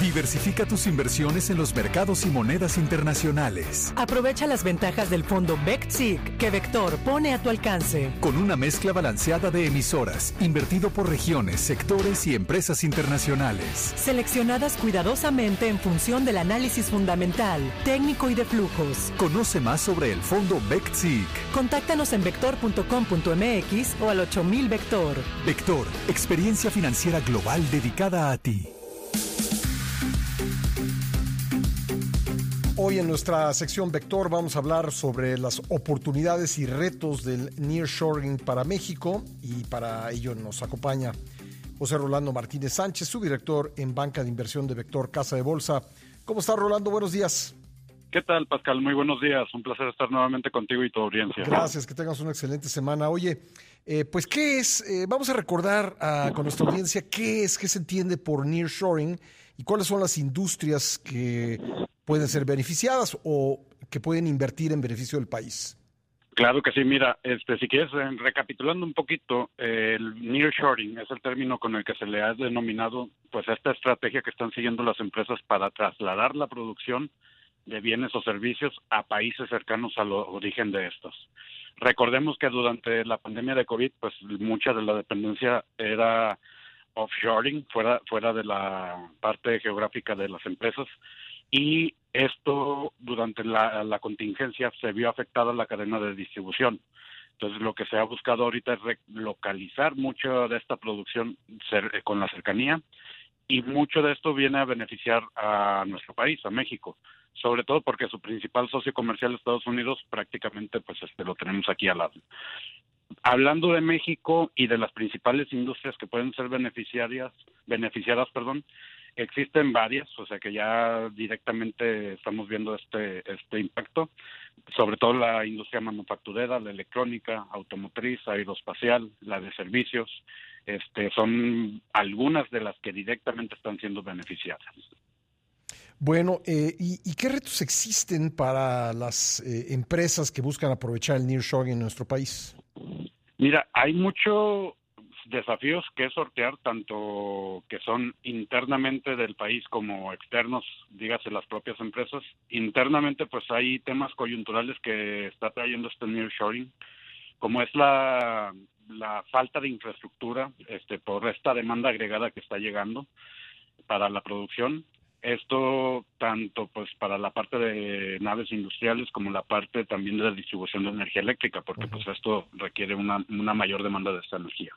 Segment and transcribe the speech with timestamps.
[0.00, 3.92] Diversifica tus inversiones en los mercados y monedas internacionales.
[3.96, 8.12] Aprovecha las ventajas del fondo VECTSIC que Vector pone a tu alcance.
[8.20, 13.92] Con una mezcla balanceada de emisoras, invertido por regiones, sectores y empresas internacionales.
[13.96, 19.12] Seleccionadas cuidadosamente en función del análisis fundamental, técnico y de flujos.
[19.16, 21.26] Conoce más sobre el fondo VECTSIC.
[21.52, 25.16] Contáctanos en vector.com.mx o al 8000 Vector.
[25.44, 28.77] Vector, experiencia financiera global dedicada a ti.
[32.88, 38.38] Hoy en nuestra sección Vector vamos a hablar sobre las oportunidades y retos del nearshoring
[38.38, 41.12] para México y para ello nos acompaña
[41.78, 45.82] José Rolando Martínez Sánchez, su director en banca de inversión de Vector Casa de Bolsa.
[46.24, 46.90] ¿Cómo está Rolando?
[46.90, 47.54] Buenos días.
[48.10, 48.80] ¿Qué tal, Pascal?
[48.80, 49.46] Muy buenos días.
[49.52, 51.44] Un placer estar nuevamente contigo y tu audiencia.
[51.44, 53.10] Gracias, que tengas una excelente semana.
[53.10, 53.42] Oye,
[53.84, 54.80] eh, pues, ¿qué es?
[54.88, 59.20] Eh, vamos a recordar a, con nuestra audiencia qué es, qué se entiende por nearshoring
[59.58, 61.60] y cuáles son las industrias que
[62.08, 65.76] pueden ser beneficiadas o que pueden invertir en beneficio del país.
[66.34, 71.58] Claro que sí, mira, este, si quieres, recapitulando un poquito, el nearshoring es el término
[71.58, 75.38] con el que se le ha denominado pues esta estrategia que están siguiendo las empresas
[75.46, 77.10] para trasladar la producción
[77.66, 81.14] de bienes o servicios a países cercanos al origen de estos.
[81.76, 86.38] Recordemos que durante la pandemia de COVID, pues mucha de la dependencia era
[86.94, 90.86] offshoring, fuera, fuera de la parte geográfica de las empresas,
[91.50, 96.80] y esto durante la, contingencia se vio afectada la cadena de distribución.
[97.32, 101.36] Entonces lo que se ha buscado ahorita es localizar mucho de esta producción
[102.02, 102.80] con la cercanía
[103.46, 106.96] y mucho de esto viene a beneficiar a nuestro país, a México,
[107.34, 111.88] sobre todo porque su principal socio comercial Estados Unidos prácticamente pues este lo tenemos aquí
[111.88, 112.14] al lado.
[113.22, 117.32] Hablando de México y de las principales industrias que pueden ser beneficiarias,
[117.66, 118.64] beneficiadas, perdón,
[119.18, 124.10] Existen varias, o sea que ya directamente estamos viendo este, este impacto,
[124.76, 130.08] sobre todo la industria manufacturera, la electrónica, automotriz, aeroespacial, la de servicios,
[130.64, 134.72] este, son algunas de las que directamente están siendo beneficiadas.
[135.98, 141.72] Bueno, eh, ¿y, qué retos existen para las eh, empresas que buscan aprovechar el nearshoring
[141.72, 142.54] en nuestro país?
[143.36, 144.76] Mira, hay mucho
[145.28, 152.22] desafíos que sortear, tanto que son internamente del país como externos, dígase las propias empresas.
[152.50, 156.72] Internamente, pues hay temas coyunturales que está trayendo este nearshoring,
[157.38, 158.52] como es la,
[158.88, 163.06] la falta de infraestructura este, por esta demanda agregada que está llegando
[163.86, 164.84] para la producción.
[165.20, 170.30] Esto tanto pues para la parte de naves industriales como la parte también de la
[170.30, 174.72] distribución de energía eléctrica, porque pues esto requiere una, una mayor demanda de esta energía.